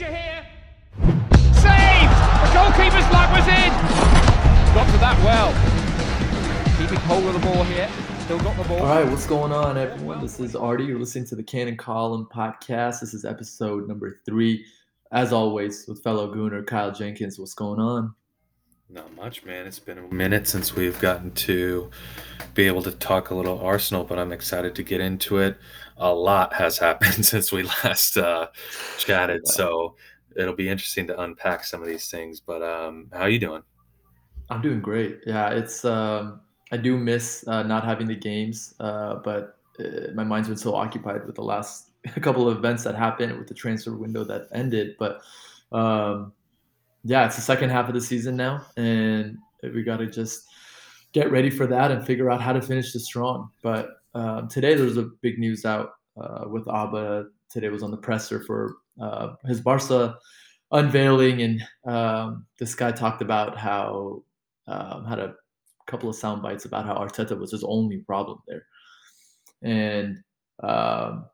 [0.00, 0.46] danger here.
[1.52, 2.12] Saved!
[2.40, 3.70] The goalkeeper's luck was in.
[4.74, 5.52] Got to that well.
[6.78, 7.90] Keeping hold of the ball here.
[8.20, 8.78] Still got the ball.
[8.78, 10.20] All right, what's going on, everyone?
[10.22, 10.84] This is Artie.
[10.84, 13.00] You're listening to the Cannon Column podcast.
[13.00, 14.64] This is episode number three.
[15.12, 17.38] As always, with fellow Gooner Kyle Jenkins.
[17.38, 18.14] What's going on?
[18.88, 19.66] Not much, man.
[19.66, 21.90] It's been a minute since we've gotten to
[22.54, 25.58] be able to talk a little Arsenal, but I'm excited to get into it.
[26.00, 28.48] A lot has happened since we last uh,
[28.98, 29.96] chatted, so
[30.36, 32.40] it'll be interesting to unpack some of these things.
[32.40, 33.62] But um, how are you doing?
[34.50, 35.20] I'm doing great.
[35.26, 36.40] Yeah, it's um,
[36.72, 40.74] I do miss uh, not having the games, uh, but uh, my mind's been so
[40.74, 44.96] occupied with the last couple of events that happened with the transfer window that ended.
[44.98, 45.20] But
[45.72, 46.32] um,
[47.04, 50.48] yeah, it's the second half of the season now, and we got to just
[51.12, 53.50] get ready for that and figure out how to finish this strong.
[53.62, 57.26] But um, today there was a big news out uh, with Auba.
[57.50, 60.16] Today was on the presser for uh, his Barca
[60.72, 64.22] unveiling, and um, this guy talked about how
[64.66, 65.34] um, had a
[65.86, 68.64] couple of sound bites about how Arteta was his only problem there,
[69.62, 70.18] and
[70.62, 71.26] um,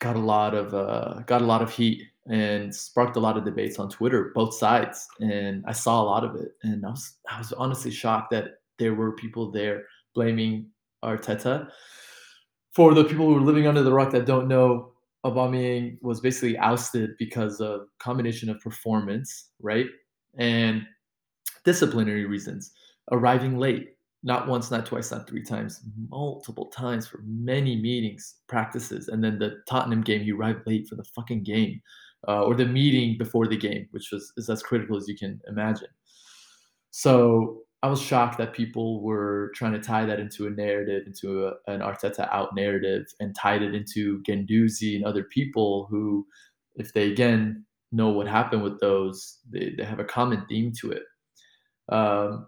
[0.00, 3.44] got a lot of uh, got a lot of heat and sparked a lot of
[3.44, 7.18] debates on Twitter, both sides, and I saw a lot of it, and I was
[7.28, 10.66] I was honestly shocked that there were people there blaming
[11.04, 11.68] Arteta.
[12.72, 14.92] For the people who are living under the rock that don't know,
[15.24, 19.86] Aubameyang was basically ousted because of combination of performance, right,
[20.38, 20.82] and
[21.64, 22.72] disciplinary reasons,
[23.12, 23.90] arriving late,
[24.24, 29.38] not once, not twice, not three times, multiple times for many meetings, practices, and then
[29.38, 31.80] the Tottenham game, he arrived late for the fucking game,
[32.26, 35.40] uh, or the meeting before the game, which was is as critical as you can
[35.48, 35.88] imagine.
[36.90, 41.46] So I was shocked that people were trying to tie that into a narrative, into
[41.46, 46.26] a, an Arteta out narrative, and tied it into Guendouzi and other people who,
[46.76, 50.92] if they again know what happened with those, they, they have a common theme to
[50.92, 51.02] it.
[51.88, 52.46] Um,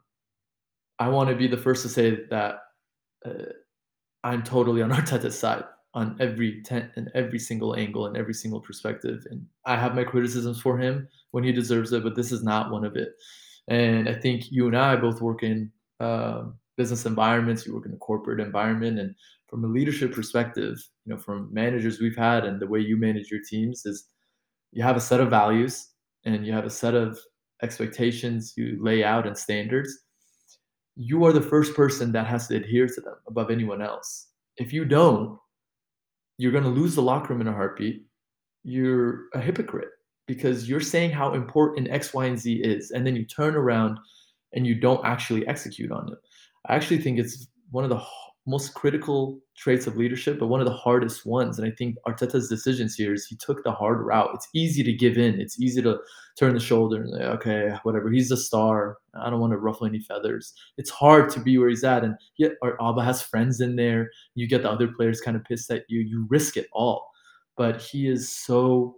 [1.01, 2.59] I want to be the first to say that
[3.27, 3.53] uh,
[4.23, 5.65] I'm totally on Arteta's side
[5.95, 9.27] on every ten and every single angle and every single perspective.
[9.31, 12.71] And I have my criticisms for him when he deserves it, but this is not
[12.71, 13.15] one of it.
[13.69, 15.71] And I think you and I both work in
[16.01, 16.45] uh,
[16.77, 17.67] business environments.
[17.67, 19.15] You work in a corporate environment, and
[19.49, 20.77] from a leadership perspective,
[21.07, 24.09] you know, from managers we've had and the way you manage your teams is
[24.73, 25.91] you have a set of values
[26.25, 27.19] and you have a set of
[27.63, 30.05] expectations you lay out and standards
[30.97, 34.29] you are the first person that has to adhere to them above anyone else.
[34.57, 35.39] If you don't,
[36.39, 38.05] you're going to lose the locker room in a heartbeat.
[38.63, 39.91] You're a hypocrite
[40.27, 43.99] because you're saying how important X, Y, and Z is, and then you turn around
[44.53, 46.19] and you don't actually execute on it.
[46.67, 48.03] I actually think it's one of the
[48.47, 51.59] most critical traits of leadership, but one of the hardest ones.
[51.59, 54.31] And I think Arteta's decisions here is he took the hard route.
[54.35, 55.41] It's easy to give in.
[55.41, 55.99] It's easy to
[56.39, 58.11] turn the shoulder and say, okay, whatever.
[58.11, 58.99] He's a star.
[59.15, 60.53] I don't want to ruffle any feathers.
[60.77, 62.05] It's hard to be where he's at.
[62.05, 64.11] And yet Auba has friends in there.
[64.35, 66.01] You get the other players kind of pissed at you.
[66.01, 67.11] You risk it all.
[67.57, 68.97] But he is so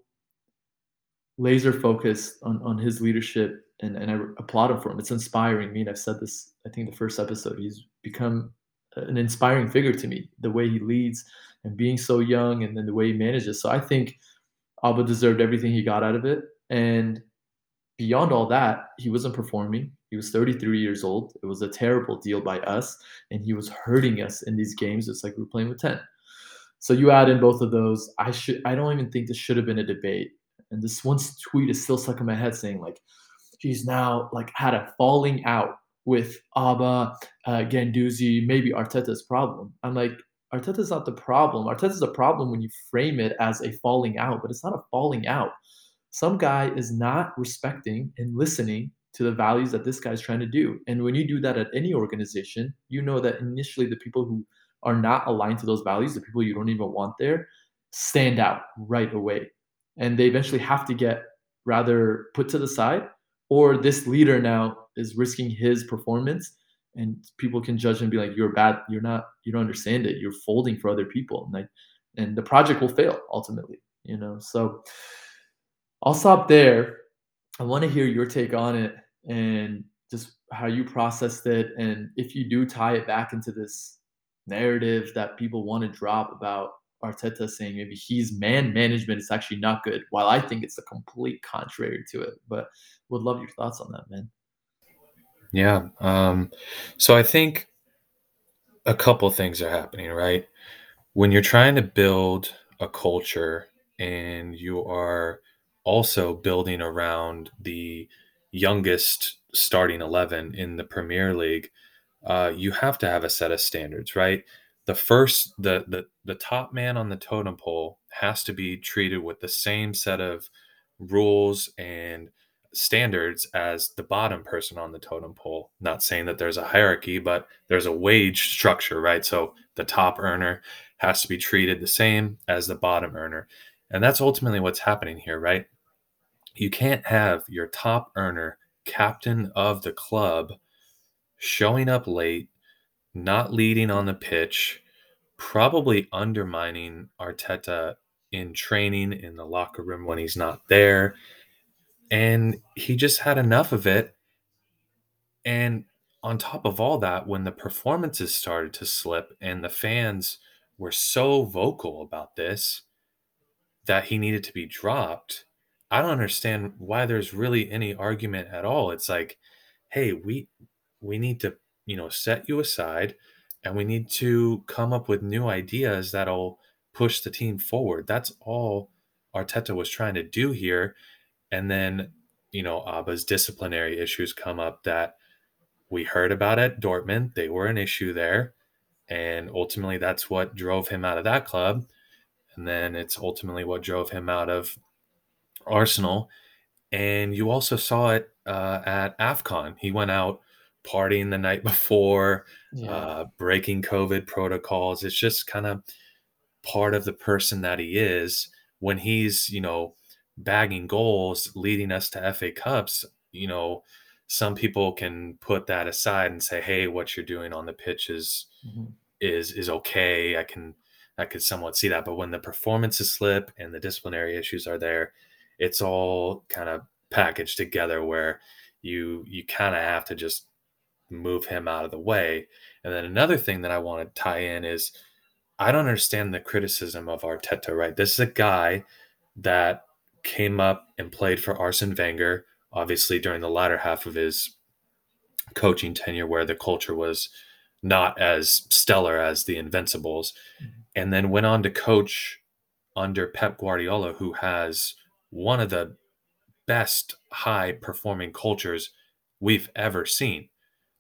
[1.38, 4.98] laser focused on, on his leadership and, and I applaud him for him.
[4.98, 5.80] It's inspiring me.
[5.80, 8.52] And I've said this, I think the first episode, he's become
[8.97, 11.24] an inspiring figure to me, the way he leads
[11.64, 13.60] and being so young and then the way he manages.
[13.60, 14.19] So I think
[14.84, 16.44] Auba deserved everything he got out of it.
[16.70, 17.20] And
[17.98, 19.92] beyond all that, he wasn't performing.
[20.10, 21.34] He was 33 years old.
[21.42, 22.97] It was a terrible deal by us,
[23.30, 25.08] and he was hurting us in these games.
[25.08, 26.00] It's like we are playing with 10.
[26.78, 28.12] So you add in both of those.
[28.18, 30.32] I should I don't even think this should have been a debate.
[30.71, 31.19] And this one
[31.50, 32.99] tweet is still stuck in my head saying, like,
[33.59, 37.15] he's now like had a falling out with Auba,
[37.47, 39.72] uh, Guendouzi, maybe Arteta's problem.
[39.82, 40.12] I'm like,
[40.54, 41.66] Arteta's not the problem.
[41.66, 44.82] Arteta's the problem when you frame it as a falling out, but it's not a
[44.91, 45.50] falling out.
[46.10, 50.41] Some guy is not respecting and listening to the values that this guy is trying
[50.41, 50.78] to do.
[50.87, 54.47] And when you do that at any organization, you know that initially the people who
[54.83, 57.48] are not aligned to those values, the people you don't even want there,
[57.93, 59.51] stand out right away.
[59.97, 61.22] And they eventually have to get
[61.65, 63.09] rather put to the side,
[63.48, 66.57] or this leader now is risking his performance
[66.95, 68.81] and people can judge and be like you're bad.
[68.89, 70.19] You're not you don't understand it.
[70.19, 71.69] You're folding for other people and like
[72.16, 74.39] and the project will fail ultimately you know?
[74.39, 74.83] So
[76.03, 76.99] i'll stop there.
[77.59, 78.95] I want to hear your take on it
[79.28, 83.99] and just how you processed it and if you do tie it back into this
[84.47, 86.71] narrative that people want to drop about
[87.04, 90.83] Arteta saying maybe he's man management is actually not good, while I think it's the
[90.83, 92.34] complete contrary to it.
[92.48, 92.69] But
[93.09, 94.28] would love your thoughts on that, man.
[95.53, 95.89] Yeah.
[96.01, 96.51] Um,
[96.97, 97.69] so I think
[98.84, 100.48] a couple things are happening, right?
[101.13, 103.69] When you're trying to build a culture
[103.99, 105.41] and you are
[105.84, 108.09] also building around the
[108.51, 111.71] youngest starting 11 in the Premier League,
[112.25, 114.45] uh, you have to have a set of standards, right?
[114.86, 119.18] The first, the, the the top man on the totem pole has to be treated
[119.18, 120.48] with the same set of
[120.98, 122.30] rules and
[122.72, 125.71] standards as the bottom person on the totem pole.
[125.80, 129.24] Not saying that there's a hierarchy, but there's a wage structure, right?
[129.24, 130.62] So the top earner
[130.98, 133.48] has to be treated the same as the bottom earner.
[133.91, 135.66] And that's ultimately what's happening here, right?
[136.54, 140.53] You can't have your top earner, captain of the club,
[141.36, 142.48] showing up late,
[143.16, 144.83] not leading on the pitch,
[145.36, 147.97] probably undermining Arteta
[148.30, 151.15] in training in the locker room when he's not there.
[152.10, 154.15] And he just had enough of it.
[155.45, 155.84] And
[156.22, 160.39] on top of all that, when the performances started to slip and the fans
[160.78, 162.83] were so vocal about this
[163.86, 165.45] that he needed to be dropped,
[165.91, 168.91] I don't understand why there's really any argument at all.
[168.91, 169.39] It's like,
[169.89, 170.48] hey, we
[171.01, 173.15] we need to, you know, set you aside
[173.66, 176.60] and we need to come up with new ideas that'll
[176.94, 178.06] push the team forward.
[178.06, 178.91] That's all
[179.34, 180.94] Arteta was trying to do here.
[181.50, 182.12] And then,
[182.53, 185.16] you know, Auba's disciplinary issues come up that
[185.91, 187.34] we heard about at Dortmund.
[187.34, 188.54] They were an issue there.
[189.09, 191.86] And ultimately, that's what drove him out of that club.
[192.56, 194.78] And then it's ultimately what drove him out of
[195.66, 196.28] Arsenal.
[196.91, 199.74] And you also saw it uh, at AFCON.
[199.78, 200.41] He went out
[200.86, 202.91] partying the night before, yeah.
[202.91, 205.04] uh, breaking COVID protocols.
[205.04, 205.83] It's just kind of
[206.62, 208.48] part of the person that he is
[208.80, 209.94] when he's, you know,
[210.38, 213.04] bagging goals, leading us to FA Cups.
[213.33, 213.83] You know,
[214.27, 218.10] some people can put that aside and say, "Hey, what you're doing on the pitch
[218.10, 218.86] is mm-hmm.
[219.21, 220.74] is is okay." I can
[221.18, 224.78] I could somewhat see that, but when the performances slip and the disciplinary issues are
[224.78, 225.12] there,
[225.59, 228.41] it's all kind of packaged together where
[228.82, 230.47] you you kind of have to just
[231.10, 232.47] move him out of the way.
[232.82, 234.92] And then another thing that I want to tie in is
[235.58, 237.97] I don't understand the criticism of Arteta, right?
[237.97, 238.84] This is a guy
[239.36, 239.84] that
[240.22, 244.56] came up and played for Arsene Wenger, obviously during the latter half of his
[245.54, 247.30] coaching tenure, where the culture was
[247.82, 250.80] not as stellar as the Invincibles, mm-hmm.
[250.94, 252.41] and then went on to coach
[252.97, 254.94] under Pep Guardiola, who has
[255.30, 255.97] one of the
[256.66, 258.90] best high performing cultures
[259.38, 260.49] we've ever seen.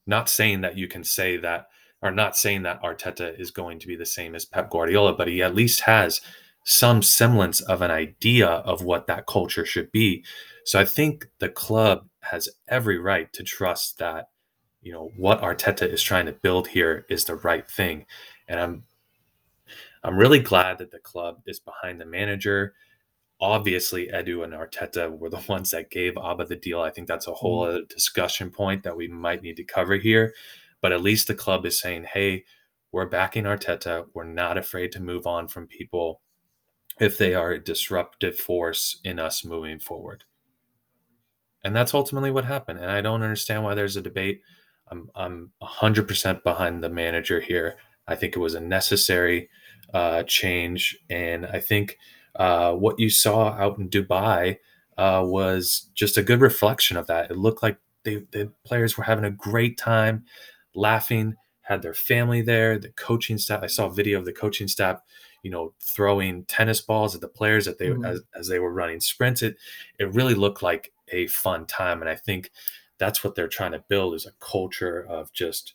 [0.06, 1.68] Not saying that you can say that,
[2.02, 5.28] or not saying that Arteta is going to be the same as Pep Guardiola, but
[5.28, 6.20] he at least has
[6.64, 10.24] some semblance of an idea of what that culture should be.
[10.64, 14.30] So I think the club has every right to trust that,
[14.82, 18.06] you know, what Arteta is trying to build here is the right thing.
[18.48, 18.84] And I'm
[20.02, 22.74] I'm really glad that the club is behind the manager
[23.40, 26.80] obviously Edu and Arteta were the ones that gave Auba the deal.
[26.80, 27.76] I think that's a whole mm-hmm.
[27.76, 30.34] other discussion point that we might need to cover here.
[30.80, 32.44] But at least the club is saying, hey,
[32.92, 34.06] we're backing Arteta.
[34.14, 36.20] We're not afraid to move on from people
[37.00, 40.24] if they are a disruptive force in us moving forward.
[41.64, 42.78] And that's ultimately what happened.
[42.78, 44.40] And I don't understand why there's a debate.
[44.88, 47.76] I'm I'm 100% behind the manager here.
[48.06, 49.48] I think it was a necessary
[49.92, 51.98] uh, change, and I think
[52.38, 54.58] uh, what you saw out in Dubai
[54.96, 57.30] uh, was just a good reflection of that.
[57.30, 60.24] It looked like they, the players were having a great time,
[60.74, 62.78] laughing, had their family there.
[62.78, 63.62] The coaching staff.
[63.62, 65.00] I saw a video of the coaching staff,
[65.42, 68.04] you know, throwing tennis balls at the players that they mm-hmm.
[68.04, 69.42] as, as they were running sprints.
[69.42, 69.56] It
[69.98, 72.50] it really looked like a fun time, and I think
[72.98, 75.74] that's what they're trying to build is a culture of just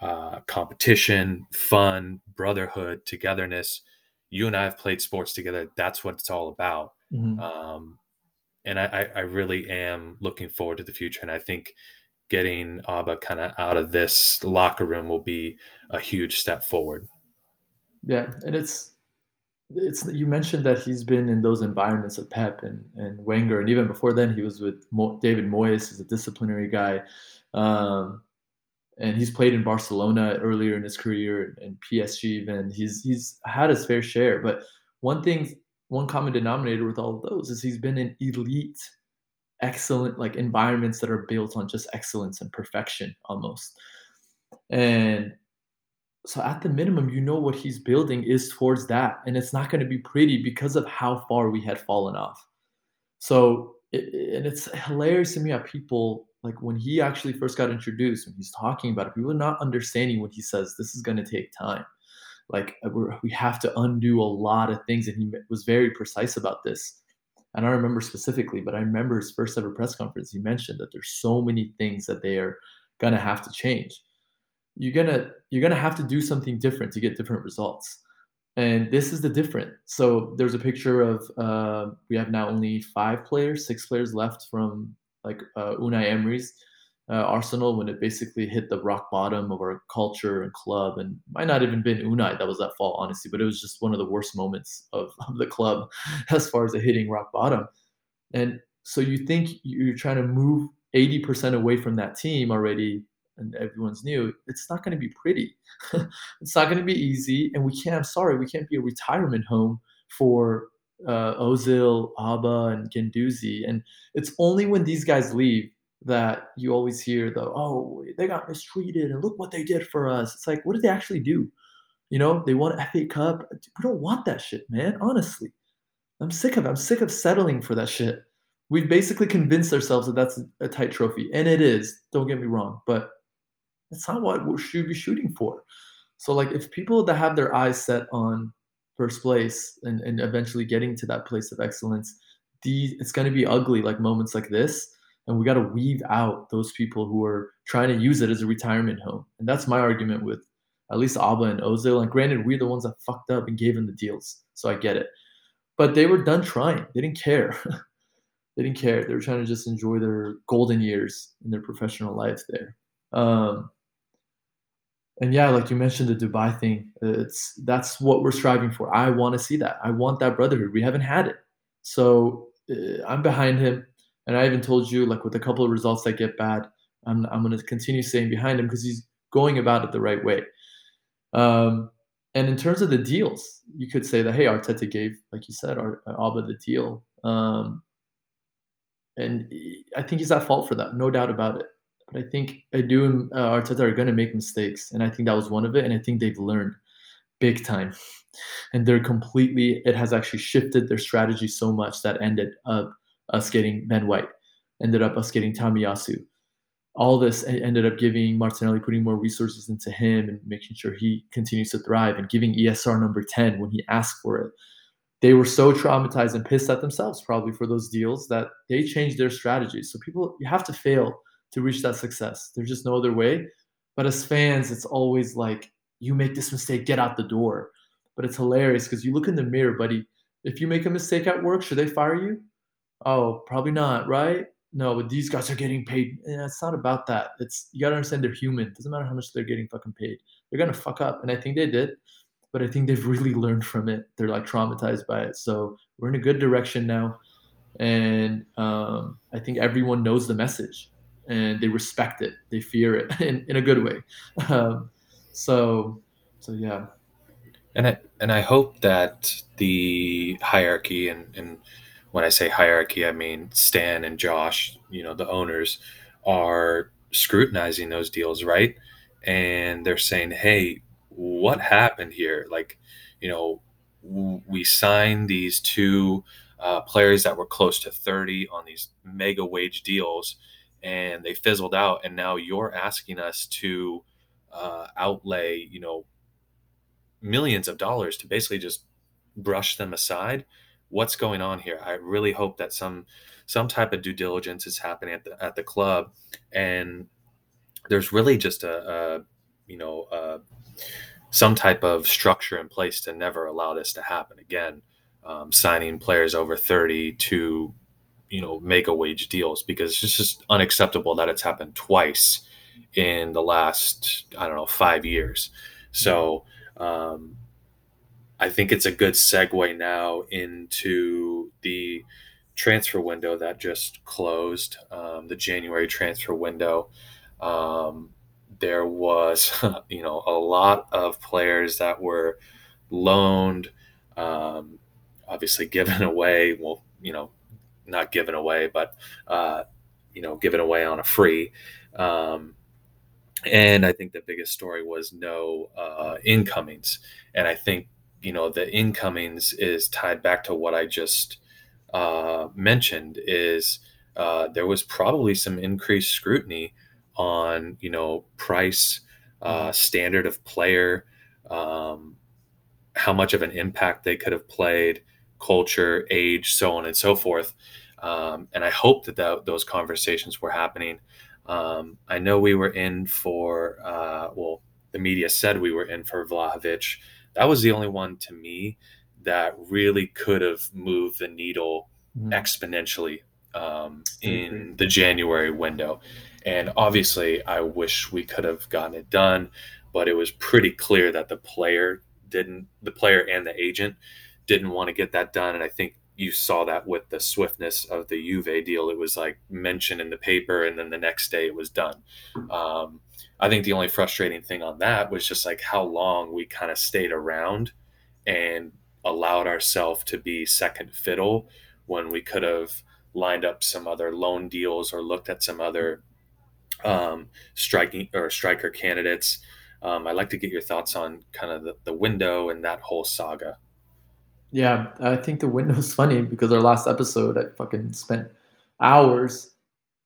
[0.00, 3.82] uh, competition, fun, brotherhood, togetherness
[4.30, 5.70] you and I have played sports together.
[5.76, 6.92] That's what it's all about.
[7.12, 7.40] Mm-hmm.
[7.40, 7.98] Um,
[8.64, 11.20] and I, I really am looking forward to the future.
[11.22, 11.74] And I think
[12.28, 15.58] getting Auba kind of out of this locker room will be
[15.90, 17.08] a huge step forward.
[18.04, 18.92] Yeah, and it's
[19.74, 23.68] it's you mentioned that he's been in those environments of Pep and, and Wenger, and
[23.68, 27.02] even before then he was with Mo- David Moyes as a disciplinary guy.
[27.54, 28.22] Um,
[29.00, 32.70] and he's played in Barcelona earlier in his career and PSG even.
[32.70, 34.40] He's he's had his fair share.
[34.40, 34.62] But
[35.00, 35.54] one thing,
[35.88, 38.78] one common denominator with all of those is he's been in elite,
[39.62, 43.78] excellent like environments that are built on just excellence and perfection almost.
[44.70, 45.32] And
[46.26, 49.20] so at the minimum, you know what he's building is towards that.
[49.26, 52.44] And it's not going to be pretty because of how far we had fallen off.
[53.20, 57.70] So it, and it's hilarious to me how people like when he actually first got
[57.70, 61.02] introduced, when he's talking about it, people are not understanding what he says this is
[61.02, 61.84] going to take time.
[62.48, 62.90] Like uh,
[63.22, 67.02] we have to undo a lot of things, and he was very precise about this.
[67.54, 70.30] and I remember specifically, but I remember his first ever press conference.
[70.30, 72.58] He mentioned that there's so many things that they are
[73.00, 74.00] gonna have to change.
[74.76, 77.98] You're gonna you're gonna have to do something different to get different results,
[78.56, 79.72] and this is the different.
[79.86, 84.46] So there's a picture of uh, we have now only five players, six players left
[84.50, 84.94] from
[85.28, 86.54] like uh, Unai Emery's
[87.10, 91.16] uh, Arsenal when it basically hit the rock bottom of our culture and club, and
[91.32, 93.92] might not even been Unai that was that fall, honestly, but it was just one
[93.92, 95.90] of the worst moments of, of the club
[96.30, 97.66] as far as the hitting rock bottom.
[98.34, 103.02] And so you think you're trying to move 80% away from that team already,
[103.38, 104.32] and everyone's new.
[104.46, 105.56] It's not going to be pretty.
[106.40, 107.96] it's not going to be easy, and we can't.
[107.96, 109.80] I'm sorry, we can't be a retirement home
[110.16, 110.68] for
[111.06, 113.68] uh, Ozil, Auba, and Guendouzi.
[113.68, 113.82] And
[114.14, 115.70] it's only when these guys leave
[116.04, 120.08] that you always hear the oh they got mistreated and look what they did for
[120.08, 120.34] us.
[120.34, 121.50] It's like what did they actually do?
[122.10, 123.48] You know, they won FA Cup.
[123.50, 124.96] We don't want that shit, man.
[125.00, 125.52] Honestly,
[126.20, 126.64] I'm sick of.
[126.64, 126.68] It.
[126.68, 128.22] I'm sick of settling for that shit.
[128.70, 132.00] We've basically convinced ourselves that that's a tight trophy, and it is.
[132.12, 133.10] Don't get me wrong, but
[133.90, 135.62] it's not what we should be shooting for.
[136.18, 138.52] So, like, if people that have their eyes set on
[138.98, 142.14] first place and, and eventually getting to that place of excellence,
[142.62, 144.94] the, it's going to be ugly, like moments like this
[145.28, 148.42] and we got to weed out those people who are trying to use it as
[148.42, 149.26] a retirement home.
[149.38, 150.42] And that's my argument with
[150.90, 152.02] at least Auba and Ozil.
[152.02, 154.74] And granted, we're the ones that fucked up and gave them the deals, so I
[154.74, 155.08] get it.
[155.76, 156.84] But they were done trying.
[156.94, 157.54] They didn't care.
[158.56, 159.04] they didn't care.
[159.04, 162.74] They were trying to just enjoy their golden years in their professional life there.
[163.12, 163.70] Um,
[165.20, 168.94] and yeah, like you mentioned the Dubai thing, it's that's what we're striving for.
[168.94, 169.78] I want to see that.
[169.82, 170.72] I want that brotherhood.
[170.72, 171.36] We haven't had it,
[171.82, 173.86] so uh, I'm behind him.
[174.26, 176.66] And I even told you, like with a couple of results that get bad,
[177.06, 180.22] I'm, I'm going to continue staying behind him because he's going about it the right
[180.22, 180.42] way.
[181.32, 181.90] Um,
[182.34, 185.54] and in terms of the deals, you could say that hey, Arteta gave, like you
[185.54, 187.82] said, Ar- Auba the deal, um,
[189.16, 189.52] and
[189.96, 191.66] I think he's at fault for that, no doubt about it.
[192.10, 195.28] But I think Edu and uh, Arteta are going to make mistakes, and I think
[195.28, 195.84] that was one of it.
[195.84, 196.74] And I think they've learned
[197.40, 197.92] big time,
[198.72, 199.82] and they're completely.
[199.84, 202.92] It has actually shifted their strategy so much that ended up
[203.32, 204.28] us getting Ben White,
[204.82, 206.16] ended up us getting Tomiyasu.
[206.94, 211.24] All this ended up giving Martinelli putting more resources into him and making sure he
[211.30, 214.50] continues to thrive and giving ESR number 10 when he asked for it.
[215.20, 219.16] They were so traumatized and pissed at themselves probably for those deals that they changed
[219.16, 219.92] their strategies.
[219.92, 221.20] So people, you have to fail
[221.52, 222.52] to reach that success.
[222.54, 223.46] There's just no other way.
[223.96, 227.70] But as fans, it's always like, you make this mistake, get out the door.
[228.16, 230.06] But it's hilarious because you look in the mirror, buddy.
[230.44, 232.42] If you make a mistake at work, should they fire you?
[233.04, 234.46] Oh, probably not, right?
[234.72, 236.18] No, but these guys are getting paid.
[236.26, 237.30] Yeah, it's not about that.
[237.40, 238.72] It's you gotta understand they're human.
[238.74, 240.18] Doesn't matter how much they're getting fucking paid.
[240.50, 241.90] They're gonna fuck up, and I think they did.
[242.52, 244.08] But I think they've really learned from it.
[244.16, 245.36] They're like traumatized by it.
[245.36, 247.18] So we're in a good direction now,
[247.80, 250.90] and um, I think everyone knows the message,
[251.28, 252.34] and they respect it.
[252.50, 254.02] They fear it in, in a good way.
[254.48, 254.90] Um,
[255.32, 256.00] so,
[256.40, 256.86] so yeah.
[257.74, 261.58] And I and I hope that the hierarchy and and
[262.10, 265.78] when I say hierarchy, I mean Stan and Josh, you know, the owners
[266.26, 268.74] are scrutinizing those deals, right?
[269.22, 272.46] And they're saying, hey, what happened here?
[272.50, 272.78] Like,
[273.20, 273.60] you know,
[274.02, 276.24] we signed these two
[276.58, 280.36] uh, players that were close to 30 on these mega wage deals
[280.82, 282.00] and they fizzled out.
[282.04, 284.04] And now you're asking us to
[284.52, 286.04] uh, outlay, you know,
[287.20, 288.84] millions of dollars to basically just
[289.36, 290.44] brush them aside
[290.88, 291.80] what's going on here.
[291.84, 293.06] I really hope that some
[293.46, 296.12] some type of due diligence is happening at the at the club,
[296.52, 297.06] and
[297.88, 299.24] there's really just a, a
[299.66, 300.40] you know a,
[301.30, 304.82] some type of structure in place to never allow this to happen again.
[305.24, 307.74] Um, signing players over 30 to
[308.30, 312.42] you know make a wage deals because it's just unacceptable that it's happened twice
[312.94, 315.50] in the last I don't know five years.
[315.92, 316.44] So
[316.76, 317.36] um,
[318.40, 322.04] I think it's a good segue now into the
[322.54, 326.88] transfer window that just closed, um, the January transfer window.
[327.40, 328.10] Um,
[328.60, 329.52] there was,
[329.88, 332.38] you know, a lot of players that were
[332.90, 333.70] loaned,
[334.16, 334.78] um,
[335.26, 336.56] obviously given away.
[336.60, 337.30] Well, you know,
[337.88, 338.94] not given away, but
[339.26, 339.64] uh,
[340.12, 341.52] you know, given away on a free.
[341.96, 342.54] Um,
[343.44, 346.98] and I think the biggest story was no uh, incomings,
[347.34, 347.88] and I think
[348.22, 351.38] you know the incomings is tied back to what I just
[351.94, 353.18] uh, mentioned.
[353.26, 353.80] Is
[354.16, 356.74] uh, there was probably some increased scrutiny
[357.16, 359.00] on you know price,
[359.40, 359.72] uh, mm-hmm.
[359.72, 361.04] standard of player,
[361.50, 362.16] um,
[362.94, 365.02] how much of an impact they could have played,
[365.38, 367.54] culture, age, so on and so forth.
[368.02, 371.00] Um, and I hope that, that those conversations were happening.
[371.46, 376.04] Um, I know we were in for, uh, well, the media said we were in
[376.04, 376.96] for Vlahovic.
[377.34, 378.78] That was the only one to me
[379.22, 382.32] that really could have moved the needle mm-hmm.
[382.32, 383.20] exponentially
[383.54, 386.00] um, in the January window.
[386.46, 389.50] And obviously, I wish we could have gotten it done,
[389.92, 393.96] but it was pretty clear that the player didn't, the player and the agent
[394.48, 395.54] didn't want to get that done.
[395.54, 398.90] And I think you saw that with the swiftness of the Juve deal.
[398.90, 402.02] It was like mentioned in the paper, and then the next day it was done.
[402.50, 403.00] Um,
[403.38, 406.72] I think the only frustrating thing on that was just like how long we kind
[406.72, 407.70] of stayed around
[408.26, 408.72] and
[409.04, 411.48] allowed ourselves to be second fiddle
[411.86, 412.82] when we could have
[413.14, 416.02] lined up some other loan deals or looked at some other
[416.84, 419.38] um, striking or striker candidates.
[419.82, 422.80] Um, I'd like to get your thoughts on kind of the, the window and that
[422.80, 423.58] whole saga.
[424.50, 428.28] Yeah, I think the window's funny because our last episode, I fucking spent
[428.80, 429.50] hours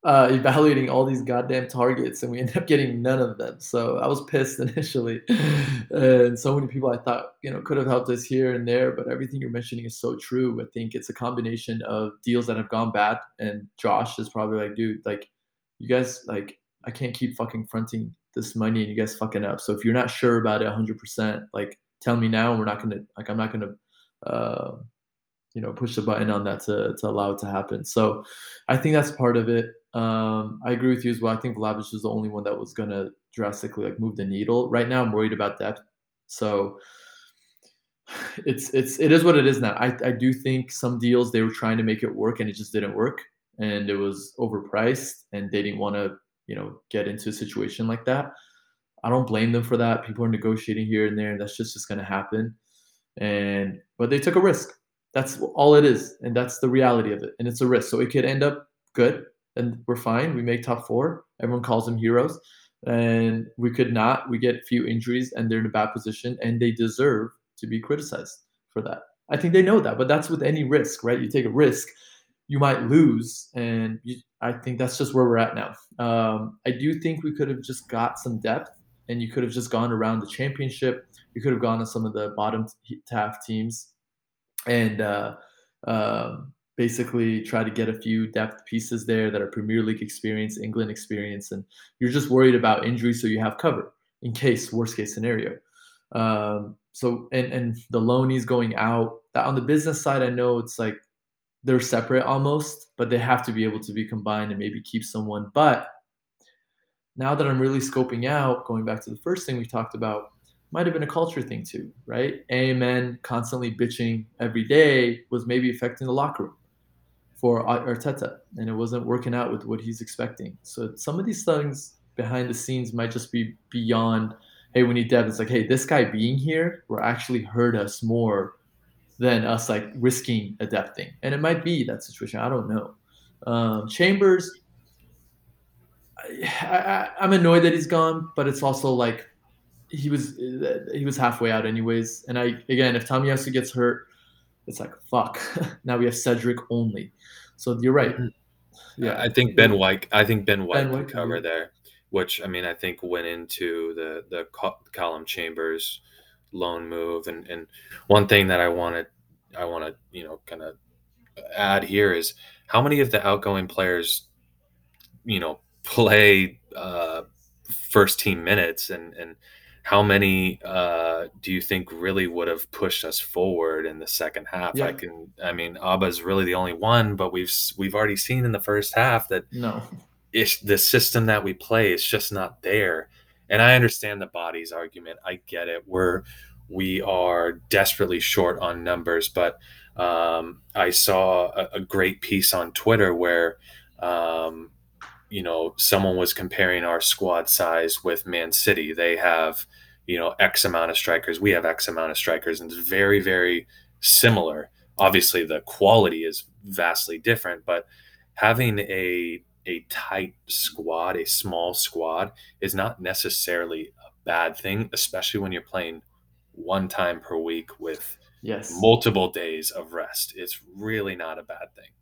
[0.04, 3.60] uh, evaluating all these goddamn targets, and we ended up getting none of them.
[3.60, 5.22] So I was pissed initially,
[5.90, 8.92] and so many people I thought you know could have helped us here and there.
[8.92, 10.60] But everything you're mentioning is so true.
[10.60, 14.58] I think it's a combination of deals that have gone bad, and Josh is probably
[14.58, 15.30] like, dude, like
[15.78, 19.60] you guys, like I can't keep fucking fronting this money, and you guys fucking up.
[19.60, 22.82] So if you're not sure about it 100, percent like tell me now, we're not
[22.82, 23.74] gonna like I'm not gonna.
[24.26, 24.72] Uh,
[25.54, 27.84] you know, push the button on that to, to allow it to happen.
[27.84, 28.24] So
[28.68, 29.66] I think that's part of it.
[29.92, 31.36] Um, I agree with you as well.
[31.36, 34.24] I think Vlahovic is the only one that was going to drastically like move the
[34.24, 34.70] needle.
[34.70, 35.82] Right now, I'm worried about depth.
[36.26, 36.78] So
[38.46, 39.72] it's it's it is what it is now.
[39.72, 42.56] I I do think some deals they were trying to make it work and it
[42.56, 43.20] just didn't work,
[43.58, 47.86] and it was overpriced, and they didn't want to you know get into a situation
[47.86, 48.32] like that.
[49.04, 50.04] I don't blame them for that.
[50.06, 52.54] People are negotiating here and there, and that's just just going to happen.
[53.18, 54.70] And but they took a risk.
[55.14, 57.30] That's all it is, and that's the reality of it.
[57.38, 59.26] And it's a risk, so it could end up good
[59.56, 60.34] and we're fine.
[60.34, 61.24] We make top four.
[61.42, 62.38] Everyone calls them heroes.
[62.86, 64.28] And we could not.
[64.28, 67.66] We get a few injuries and they're in a bad position and they deserve to
[67.66, 68.36] be criticized
[68.70, 69.00] for that.
[69.30, 71.20] I think they know that, but that's with any risk, right?
[71.20, 71.88] You take a risk,
[72.48, 73.50] you might lose.
[73.54, 75.74] And you, I think that's just where we're at now.
[76.04, 78.70] Um, I do think we could have just got some depth
[79.08, 81.06] and you could have just gone around the championship.
[81.34, 82.66] You could have gone to some of the bottom
[83.10, 83.92] half teams
[84.66, 85.34] and uh,
[85.86, 90.58] um, basically try to get a few depth pieces there that are Premier League experience,
[90.58, 91.64] England experience, and
[92.00, 93.92] you're just worried about injury, so you have cover
[94.22, 95.56] in case worst case scenario.
[96.12, 99.18] Um, so and and the loanies going out.
[99.34, 100.96] On the business side, I know it's like
[101.64, 105.04] they're separate almost, but they have to be able to be combined and maybe keep
[105.04, 105.50] someone.
[105.54, 105.88] But
[107.16, 110.30] now that I'm really scoping out, going back to the first thing we talked about,
[110.72, 112.46] might have been a culture thing too, right?
[112.48, 116.56] AMN constantly bitching every day was maybe affecting the locker room
[117.36, 120.56] for Arteta, and it wasn't working out with what he's expecting.
[120.62, 124.34] So some of these things behind the scenes might just be beyond.
[124.74, 125.28] Hey, we need depth.
[125.28, 128.54] It's like, hey, this guy being here will actually hurt us more
[129.18, 132.40] than us like risking a thing, and it might be that situation.
[132.40, 132.94] I don't know.
[133.46, 134.50] Um, Chambers,
[136.18, 139.28] I, am annoyed that he's gone, but it's also like
[139.92, 140.36] he was
[140.92, 142.24] he was halfway out anyways.
[142.26, 144.08] And I again, if Tommy Tomiyasu gets hurt,
[144.66, 145.38] it's like fuck.
[145.84, 147.12] now we have Cedric only.
[147.56, 148.16] So you're right.
[148.16, 149.04] Mm-hmm.
[149.04, 150.06] Yeah, I think Ben White.
[150.10, 151.72] I think Ben White ben White can cover there,
[152.10, 154.46] which I mean, I think went into the the
[154.92, 156.00] Calum Chambers
[156.52, 157.66] loan move, and and
[158.06, 159.06] one thing that I wanted,
[159.56, 160.76] I want to you know kind of
[161.54, 162.34] add here is
[162.66, 164.28] how many of the outgoing players,
[165.24, 167.22] you know, play uh,
[167.90, 169.36] first team minutes and and
[169.82, 174.46] how many uh, do you think really would have pushed us forward in the second
[174.50, 174.72] half?
[174.74, 174.86] Yeah.
[174.86, 178.52] I can, I mean, Auba's really the only one, but we've we've already seen in
[178.52, 179.82] the first half that no,
[180.32, 183.08] it's the system that we play is just not there.
[183.50, 185.18] And I understand the body's argument.
[185.26, 185.82] I get it.
[185.86, 186.22] We're
[186.68, 189.58] we are desperately short on numbers, but
[189.96, 193.58] um, I saw a, a, great piece on Twitter where
[193.98, 194.70] um,
[195.32, 198.92] you know, someone was comparing our squad size with Man City.
[198.92, 199.64] They have,
[200.06, 201.40] you know, X amount of strikers.
[201.40, 203.66] We have X amount of strikers, and it's very, very
[204.00, 204.68] similar.
[204.98, 207.86] Obviously, the quality is vastly different, but
[208.34, 215.40] having a a tight squad, a small squad, is not necessarily a bad thing, especially
[215.40, 216.02] when you're playing
[216.50, 218.70] one time per week with yes.
[218.80, 220.34] multiple days of rest.
[220.36, 221.92] It's really not a bad thing.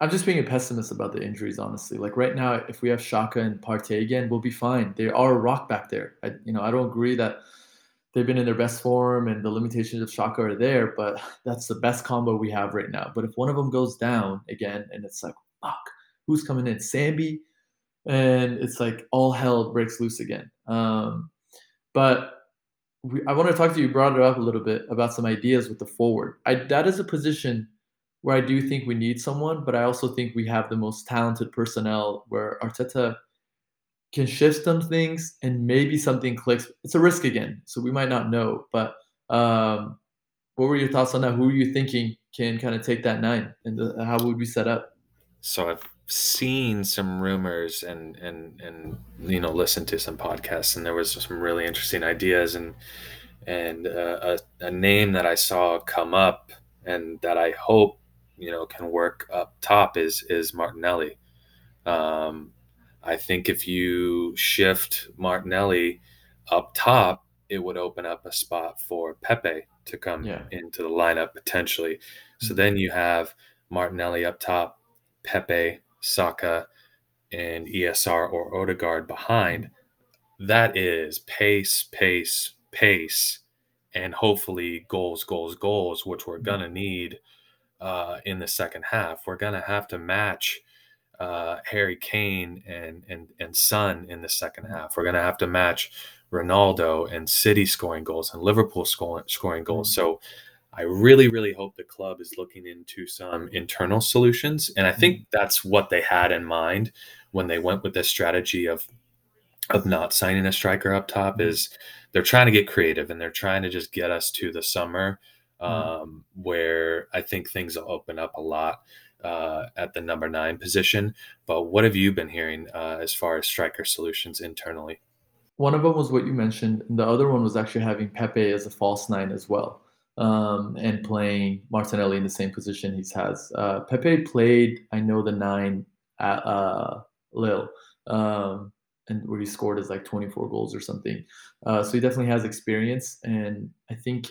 [0.00, 1.98] I'm just being a pessimist about the injuries, honestly.
[1.98, 4.92] Like right now, if we have Xhaka and Partey again, we'll be fine.
[4.96, 6.14] They are a rock back there.
[6.22, 7.38] I, you know, I don't agree that
[8.12, 11.66] they've been in their best form and the limitations of Xhaka are there, but that's
[11.66, 13.12] the best combo we have right now.
[13.14, 15.90] But if one of them goes down again and it's like, fuck,
[16.26, 16.76] who's coming in?
[16.76, 17.40] Sambi?
[18.06, 20.50] And it's like all hell breaks loose again.
[20.66, 21.30] Um,
[21.94, 22.32] but
[23.02, 25.14] we, I want to talk to you, you brought it up a little bit about
[25.14, 26.36] some ideas with the forward.
[26.46, 27.68] I, that is a position
[28.24, 31.06] where I do think we need someone, but I also think we have the most
[31.06, 33.16] talented personnel where Arteta
[34.14, 36.72] can shift some things and maybe something clicks.
[36.84, 38.64] It's a risk again, so we might not know.
[38.72, 38.94] But
[39.28, 39.98] um,
[40.54, 41.32] what were your thoughts on that?
[41.32, 44.46] Who are you thinking can kind of take that nine, and the, how would we
[44.46, 44.96] set up?
[45.42, 50.86] So I've seen some rumors and and and you know listened to some podcasts, and
[50.86, 52.74] there was some really interesting ideas and
[53.46, 56.52] and uh, a, a name that I saw come up
[56.86, 58.00] and that I hope
[58.36, 61.18] you know can work up top is is Martinelli.
[61.86, 62.52] Um,
[63.02, 66.00] I think if you shift Martinelli
[66.50, 70.42] up top, it would open up a spot for Pepe to come yeah.
[70.50, 71.98] into the lineup potentially.
[72.40, 72.56] So mm-hmm.
[72.56, 73.34] then you have
[73.70, 74.80] Martinelli up top,
[75.22, 76.66] Pepe, Saka,
[77.32, 79.70] and ESR or Odegaard behind.
[80.38, 83.40] That is pace, pace, pace,
[83.94, 86.44] and hopefully goals, goals, goals, which we're mm-hmm.
[86.44, 87.18] gonna need
[87.80, 89.26] uh, in the second half.
[89.26, 90.60] We're gonna have to match
[91.20, 94.96] uh, Harry Kane and and and Son in the second half.
[94.96, 95.92] We're going to have to match
[96.32, 99.90] Ronaldo and City scoring goals and Liverpool scoring scoring goals.
[99.90, 100.00] Mm-hmm.
[100.00, 100.20] So
[100.72, 105.16] I really really hope the club is looking into some internal solutions, and I think
[105.16, 105.24] mm-hmm.
[105.32, 106.92] that's what they had in mind
[107.30, 108.86] when they went with this strategy of
[109.70, 111.34] of not signing a striker up top.
[111.34, 111.48] Mm-hmm.
[111.48, 111.70] Is
[112.12, 115.20] they're trying to get creative and they're trying to just get us to the summer
[115.64, 118.82] um, where I think things will open up a lot
[119.22, 121.14] uh, at the number nine position.
[121.46, 125.00] But what have you been hearing uh, as far as striker solutions internally?
[125.56, 126.82] One of them was what you mentioned.
[126.88, 129.82] And the other one was actually having Pepe as a false nine as well,
[130.18, 133.52] um, and playing Martinelli in the same position he has.
[133.54, 135.86] Uh, Pepe played, I know, the nine
[136.18, 137.00] at uh,
[137.32, 137.68] Lille.
[138.06, 138.72] Um,
[139.08, 141.24] and where he scored is like 24 goals or something.
[141.66, 144.28] Uh, so he definitely has experience, and I think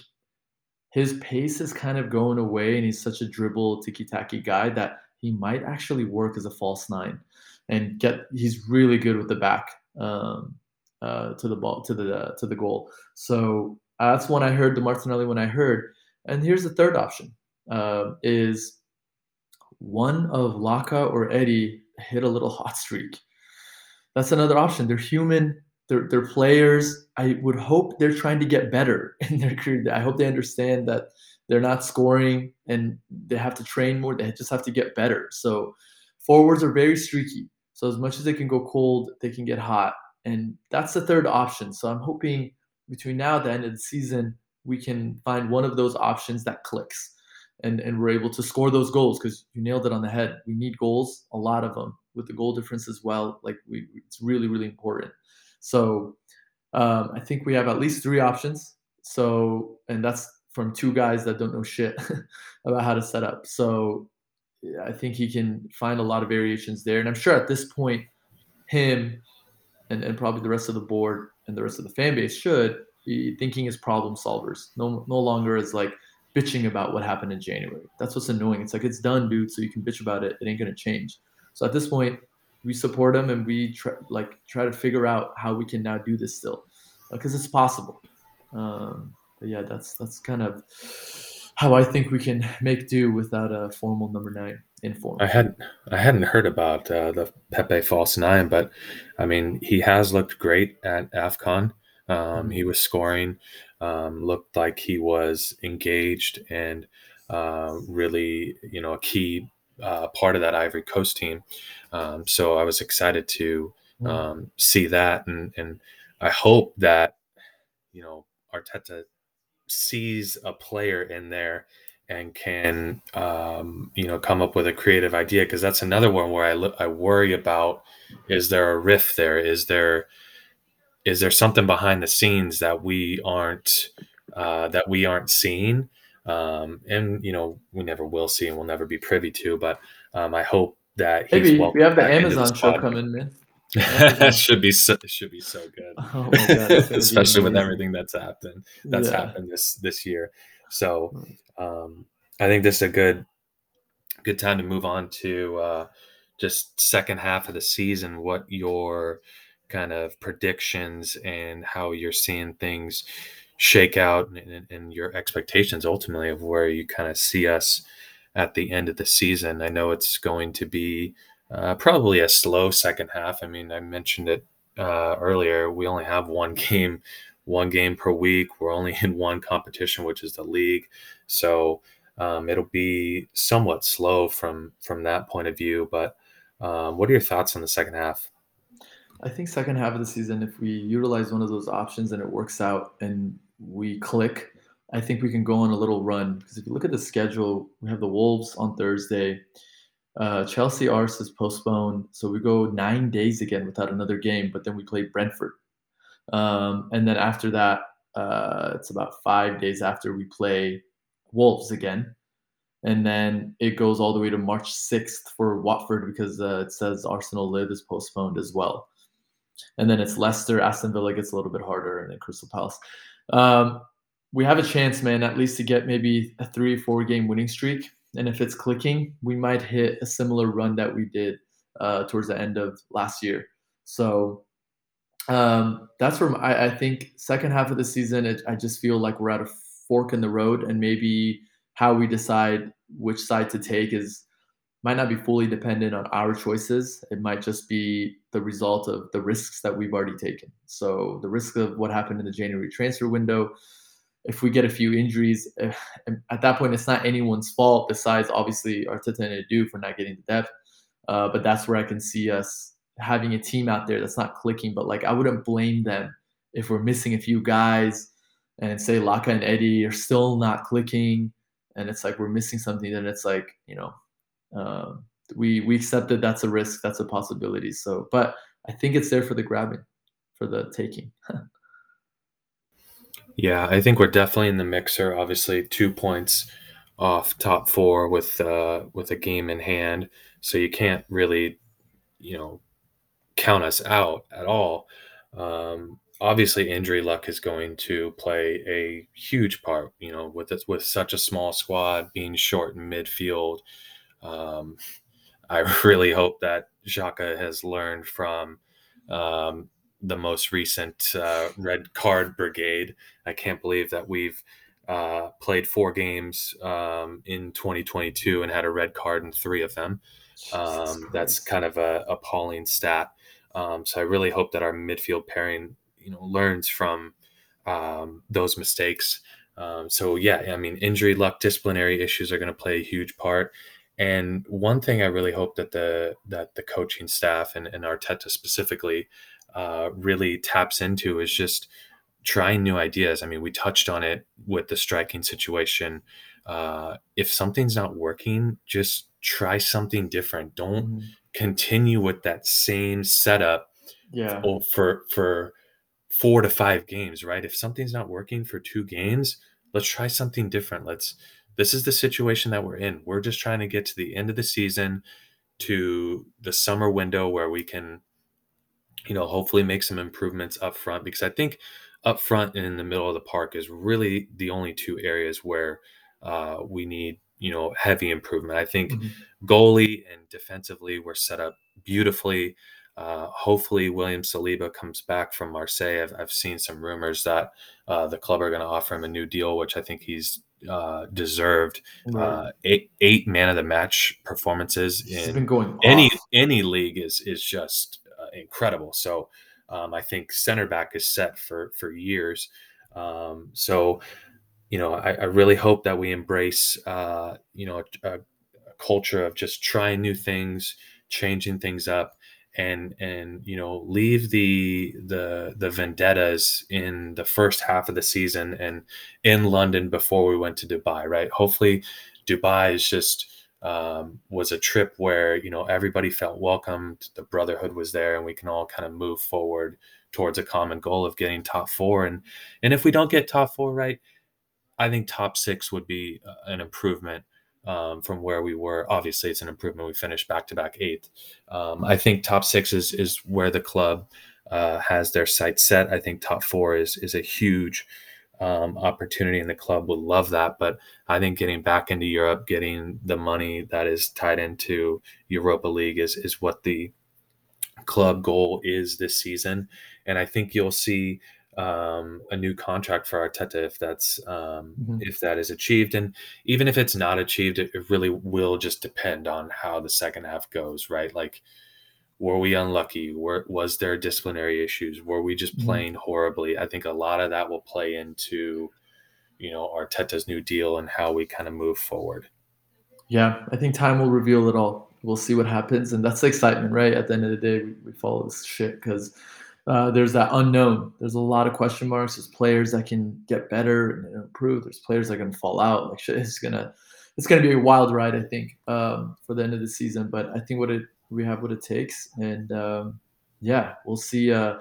[0.94, 4.70] his pace is kind of going away, and he's such a dribble tiki taki guy
[4.70, 7.20] that he might actually work as a false nine
[7.68, 8.28] and get.
[8.32, 10.54] He's really good with the back um,
[11.02, 12.92] uh, to the ball to the uh, to the goal.
[13.16, 14.76] So uh, that's one I heard.
[14.76, 17.34] The Martinelli when I heard, and here's the third option:
[17.72, 18.78] uh, is
[19.80, 23.20] one of Laca or Eddie hit a little hot streak.
[24.14, 24.88] That's another option.
[24.88, 27.08] They're human they're, they're players.
[27.18, 29.86] I would hope they're trying to get better in their career.
[29.92, 31.10] I hope they understand that
[31.50, 34.16] they're not scoring and they have to train more.
[34.16, 35.28] They just have to get better.
[35.32, 35.76] So
[36.20, 37.50] forwards are very streaky.
[37.74, 39.94] So as much as they can go cold, they can get hot.
[40.26, 41.74] And that's the third option.
[41.74, 42.52] So I'm hoping
[42.90, 46.46] between now and the end of the season, we can find one of those options
[46.46, 47.14] that clicks
[47.64, 50.38] and, and we're able to score those goals because you nailed it on the head.
[50.48, 53.40] We need goals, a lot of them with the goal difference as well.
[53.44, 55.12] Like we, it's really, really important.
[55.64, 56.18] So
[56.74, 58.76] um, I think we have at least three options.
[59.02, 61.96] So, and that's from two guys that don't know shit
[62.66, 63.46] about how to set up.
[63.48, 64.10] So
[64.84, 67.00] I think he can find a lot of variations there.
[67.00, 68.06] And I'm sure at this point,
[68.68, 69.22] him
[69.90, 72.36] and, and probably the rest of the board and the rest of the fan base
[72.36, 74.72] should be thinking as problem solvers.
[74.76, 75.94] No, no longer as like
[76.36, 77.86] bitching about what happened in January.
[78.00, 78.62] That's what's annoying.
[78.62, 79.52] It's like it's done, dude.
[79.52, 80.36] So you can bitch about it.
[80.42, 81.20] It ain't gonna change.
[81.54, 82.20] So at this point,
[82.64, 85.98] we support them and we try like try to figure out how we can now
[85.98, 86.66] do this still.
[87.12, 88.02] Because uh, it's possible.
[88.54, 90.64] Um, but yeah that's that's kind of
[91.56, 95.58] how i think we can make do without a formal number nine informal i hadn't
[95.92, 98.72] i hadn't heard about uh, the pepe false nine but
[99.20, 101.72] i mean he has looked great at afcon.
[102.08, 102.50] Um, mm-hmm.
[102.52, 103.38] he was scoring
[103.82, 106.88] um, looked like he was engaged and
[107.30, 109.50] uh, really you know a key
[109.84, 111.44] uh, part of that Ivory Coast team.
[111.92, 114.10] Um, so I was excited to mm.
[114.10, 115.82] um, see that, and and
[116.22, 117.18] I hope that
[117.92, 119.04] you know Arteta
[119.68, 121.66] sees a player in there
[122.10, 126.32] and can um, you know come up with a creative idea because that's another one
[126.32, 127.84] where I look, I worry about
[128.30, 130.08] is there a riff there is there
[131.06, 133.90] is there something behind the scenes that we aren't
[134.34, 135.90] uh, that we aren't seeing
[136.26, 139.58] um, and you know we never will see and we'll never be privy to.
[139.58, 139.80] But
[140.14, 143.32] um, I hope that maybe we have the Amazon show coming, man.
[143.76, 148.64] That should be so, should be so good, oh God, especially with everything that's happened
[148.86, 149.26] that's yeah.
[149.26, 150.32] happened this this year.
[150.70, 151.26] So
[151.58, 152.06] um,
[152.40, 153.26] I think this is a good
[154.22, 155.88] good time to move on to uh,
[156.40, 158.22] just second half of the season.
[158.22, 159.22] What your
[159.70, 163.06] kind of predictions and how you're seeing things
[163.58, 167.84] shake out and, and your expectations ultimately of where you kind of see us
[168.36, 169.62] at the end of the season.
[169.62, 171.14] I know it's going to be
[171.52, 173.44] uh, probably a slow second half.
[173.44, 174.46] I mean, I mentioned it
[174.78, 175.72] uh, earlier.
[175.72, 177.02] We only have one game,
[177.46, 178.60] one game per week.
[178.60, 180.88] We're only in one competition, which is the league.
[181.28, 181.82] So
[182.18, 185.88] um, it'll be somewhat slow from from that point of view.
[185.92, 186.16] But
[186.62, 188.30] um, what are your thoughts on the second half?
[189.24, 192.22] I think second half of the season, if we utilize one of those options and
[192.22, 194.52] it works out and we click,
[194.92, 196.40] I think we can go on a little run.
[196.40, 199.42] Because if you look at the schedule, we have the Wolves on Thursday.
[200.20, 204.52] Uh, Chelsea Ars is postponed, so we go nine days again without another game.
[204.52, 205.54] But then we play Brentford,
[206.32, 207.80] um, and then after that,
[208.14, 210.84] uh, it's about five days after we play
[211.32, 212.14] Wolves again,
[212.84, 216.72] and then it goes all the way to March sixth for Watford because uh, it
[216.72, 218.90] says Arsenal Live is postponed as well,
[219.78, 222.78] and then it's Leicester, Aston Villa gets a little bit harder, and then Crystal Palace.
[223.32, 223.82] Um,
[224.32, 227.48] we have a chance, man, at least to get maybe a three four game winning
[227.48, 231.40] streak and if it's clicking, we might hit a similar run that we did
[231.80, 233.46] uh, towards the end of last year.
[233.86, 234.46] So
[235.28, 238.98] um, that's where I, I, think second half of the season, it, I just feel
[238.98, 239.48] like we're at a
[239.88, 241.42] fork in the road, and maybe
[241.74, 244.26] how we decide which side to take is
[244.84, 247.04] might not be fully dependent on our choices.
[247.10, 250.52] It might just be the result of the risks that we've already taken.
[250.66, 253.52] So the risk of what happened in the January transfer window,
[254.26, 257.88] if we get a few injuries, if, eh, at that point, it's not anyone's fault
[257.88, 260.52] besides obviously Arteta and Edu for not getting the depth.
[261.08, 264.36] Uh, but that's where I can see us having a team out there that's not
[264.36, 264.74] clicking.
[264.74, 266.14] But like, I wouldn't blame them
[266.54, 268.12] if we're missing a few guys
[268.60, 271.32] and say Laca and Eddie are still not clicking,
[271.76, 272.92] and it's like we're missing something.
[272.92, 273.94] Then it's like you know,
[274.56, 274.94] uh,
[275.36, 277.72] we we accepted that's a risk, that's a possibility.
[277.72, 278.36] So, but
[278.68, 279.84] I think it's there for the grabbing,
[280.36, 281.12] for the taking.
[283.36, 285.18] Yeah, I think we're definitely in the mixer.
[285.18, 286.50] Obviously, two points
[287.00, 290.10] off top four with uh, with a game in hand,
[290.42, 291.60] so you can't really,
[292.20, 292.62] you know,
[293.36, 294.88] count us out at all.
[295.36, 299.94] Um, obviously, injury luck is going to play a huge part.
[300.00, 303.60] You know, with this, with such a small squad being short in midfield,
[304.24, 304.78] um,
[305.50, 308.60] I really hope that Xhaka has learned from
[309.10, 309.70] um,
[310.02, 312.96] the most recent uh, red card brigade.
[313.26, 314.42] I can't believe that we've
[314.88, 319.74] uh, played four games um, in 2022 and had a red card in three of
[319.76, 320.02] them.
[320.52, 323.12] Um, that's kind of a appalling stat.
[323.56, 327.14] Um, so I really hope that our midfield pairing, you know, learns from
[327.66, 329.22] um, those mistakes.
[329.58, 333.16] Um, so yeah, I mean, injury luck, disciplinary issues are going to play a huge
[333.18, 333.54] part.
[333.98, 338.30] And one thing I really hope that the that the coaching staff and, and Arteta
[338.30, 339.08] specifically
[339.54, 341.68] uh, really taps into is just
[342.24, 343.22] trying new ideas.
[343.22, 346.02] I mean, we touched on it with the striking situation.
[346.46, 350.56] Uh, if something's not working, just try something different.
[350.56, 351.08] Don't mm-hmm.
[351.34, 353.70] continue with that same setup.
[354.12, 354.42] Yeah.
[354.72, 355.54] For for
[356.10, 357.46] four to five games, right?
[357.46, 359.38] If something's not working for two games,
[359.74, 360.86] let's try something different.
[360.86, 361.16] Let's.
[361.56, 363.02] This is the situation that we're in.
[363.06, 365.04] We're just trying to get to the end of the season,
[365.60, 368.02] to the summer window where we can
[369.08, 371.60] you know, hopefully make some improvements up front because I think
[372.04, 375.40] up front and in the middle of the park is really the only two areas
[375.44, 375.80] where
[376.22, 378.58] uh, we need, you know, heavy improvement.
[378.58, 379.46] I think mm-hmm.
[379.46, 382.56] goalie and defensively we're set up beautifully.
[382.96, 386.04] Uh, hopefully, William Saliba comes back from Marseille.
[386.04, 387.52] I've, I've seen some rumors that
[387.88, 390.42] uh, the club are going to offer him a new deal, which I think he's
[390.70, 391.82] uh, deserved.
[392.08, 392.24] Right.
[392.24, 395.48] Uh, eight, eight man of the match performances in
[395.84, 398.00] any any league is is just
[398.34, 398.94] incredible.
[398.94, 399.30] So
[399.70, 402.50] um, I think center back is set for for years.
[402.96, 404.02] Um, so
[404.70, 408.20] you know, I, I, really hope that we embrace uh, you know a, a,
[408.80, 410.76] culture of just trying new things,
[411.10, 412.18] changing things up,
[412.56, 418.02] and and you know leave the the the vendettas in the first half of the
[418.02, 418.84] season and
[419.24, 421.06] in London before we went to Dubai.
[421.08, 421.32] Right?
[421.32, 421.84] Hopefully,
[422.28, 423.28] Dubai is just
[423.64, 428.26] um, was a trip where you know everybody felt welcomed the brotherhood was there and
[428.26, 429.78] we can all kind of move forward
[430.12, 432.22] towards a common goal of getting top four and
[432.62, 434.00] and if we don't get top four right
[434.80, 437.24] i think top six would be uh, an improvement
[437.66, 438.86] um, from where we were.
[438.92, 439.88] Obviously it's an improvement.
[439.88, 441.10] We finished back to back eighth.
[441.50, 444.08] Um, i think top six is is where the club
[444.52, 445.92] uh, has their sights set.
[445.92, 447.86] I think top four is is a huge
[448.40, 450.58] um, opportunity and the club would love that.
[450.60, 455.68] But I think getting back into Europe, getting the money that is tied into Europa
[455.68, 456.92] League is, is what the
[457.86, 459.70] club goal is this season.
[460.06, 461.22] And I think you'll see
[461.58, 464.98] um, a new contract for Arteta if that's um, Mhm.
[465.02, 468.82] if that is achieved, and even if it's not achieved, it, it really will just
[468.82, 471.14] depend on how the second half goes, right?
[471.14, 471.42] Like,
[472.20, 473.14] were we unlucky?
[473.14, 475.02] Were was there disciplinary issues?
[475.02, 475.66] Were we just Mhm.
[475.66, 476.58] playing horribly?
[476.58, 478.72] I think a lot of that will play into
[479.40, 482.28] you know Arteta's new deal and how we kind of move forward.
[483.10, 484.90] Yeah, I think time will reveal it all.
[485.04, 486.94] We'll see what happens, and that's the excitement, right?
[486.94, 489.14] At the end of the day, we, we follow this shit because
[489.68, 490.94] uh, there's that unknown.
[491.00, 492.16] There's a lot of question marks.
[492.16, 494.64] There's players that can get better and improve.
[494.64, 495.90] There's players that can fall out.
[495.90, 496.74] Like shit, it's gonna,
[497.18, 500.10] it's gonna be a wild ride, I think, um, for the end of the season.
[500.10, 503.00] But I think what it we have what it takes, and um,
[503.42, 504.32] yeah, we'll see.
[504.34, 504.60] Uh,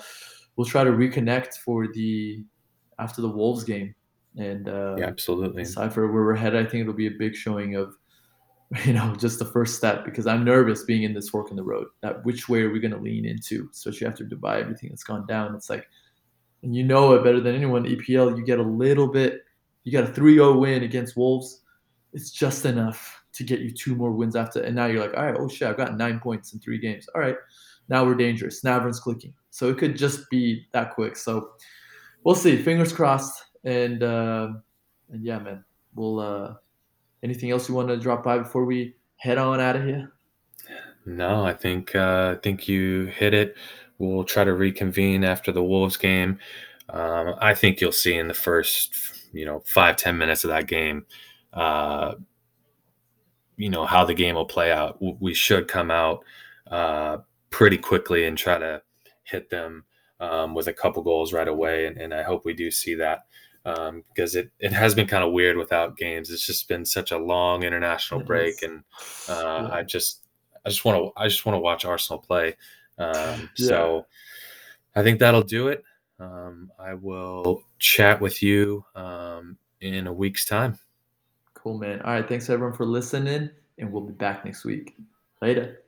[0.56, 2.44] we'll try to reconnect for the
[2.98, 3.94] after the Wolves game,
[4.36, 5.64] and uh, Yeah, absolutely.
[5.64, 6.64] decipher where we're headed.
[6.64, 7.96] I think it'll be a big showing of,
[8.84, 11.62] you know, just the first step because I'm nervous being in this fork in the
[11.62, 11.88] road.
[12.00, 15.26] That which way are we going to lean into, especially after Dubai, everything that's gone
[15.26, 15.54] down.
[15.54, 15.86] It's like,
[16.62, 17.84] and you know it better than anyone.
[17.84, 19.42] EPL, you get a little bit,
[19.84, 21.60] you got a 3-0 win against Wolves.
[22.14, 25.24] It's just enough to get you two more wins after, and now you're like, all
[25.24, 27.08] right, oh shit, I've got nine points in three games.
[27.14, 27.36] All right,
[27.88, 28.64] now we're dangerous.
[28.64, 29.34] Now everyone's clicking.
[29.50, 31.16] So it could just be that quick.
[31.16, 31.50] So
[32.24, 32.56] we'll see.
[32.56, 33.44] Fingers crossed.
[33.64, 34.62] And um
[35.10, 36.20] and yeah, man, we'll.
[36.20, 36.54] uh
[37.22, 40.12] Anything else you want to drop by before we head on out of here?
[41.06, 43.56] No, I think uh, I think you hit it.
[43.98, 46.38] We'll try to reconvene after the Wolves game.
[46.88, 48.94] Um, I think you'll see in the first,
[49.32, 51.06] you know, five ten minutes of that game,
[51.52, 52.14] uh,
[53.56, 54.98] you know how the game will play out.
[55.00, 56.24] We should come out
[56.70, 57.18] uh,
[57.50, 58.82] pretty quickly and try to
[59.22, 59.84] hit them
[60.20, 63.26] um, with a couple goals right away, and, and I hope we do see that
[63.64, 66.30] um, because it, it has been kind of weird without games.
[66.30, 68.62] It's just been such a long international It break, is.
[68.62, 68.84] and
[69.28, 69.68] uh, Yeah.
[69.72, 70.26] I just
[70.64, 72.56] I just want to I just want to watch Arsenal play.
[72.98, 73.66] Um, Yeah.
[73.68, 74.06] So
[74.94, 75.84] I think that'll do it.
[76.20, 80.78] Um, I will chat with you um, in a week's time.
[81.54, 82.00] Cool, man.
[82.02, 82.28] All right.
[82.28, 84.96] Thanks everyone for listening, and we'll be back next week.
[85.40, 85.81] Later.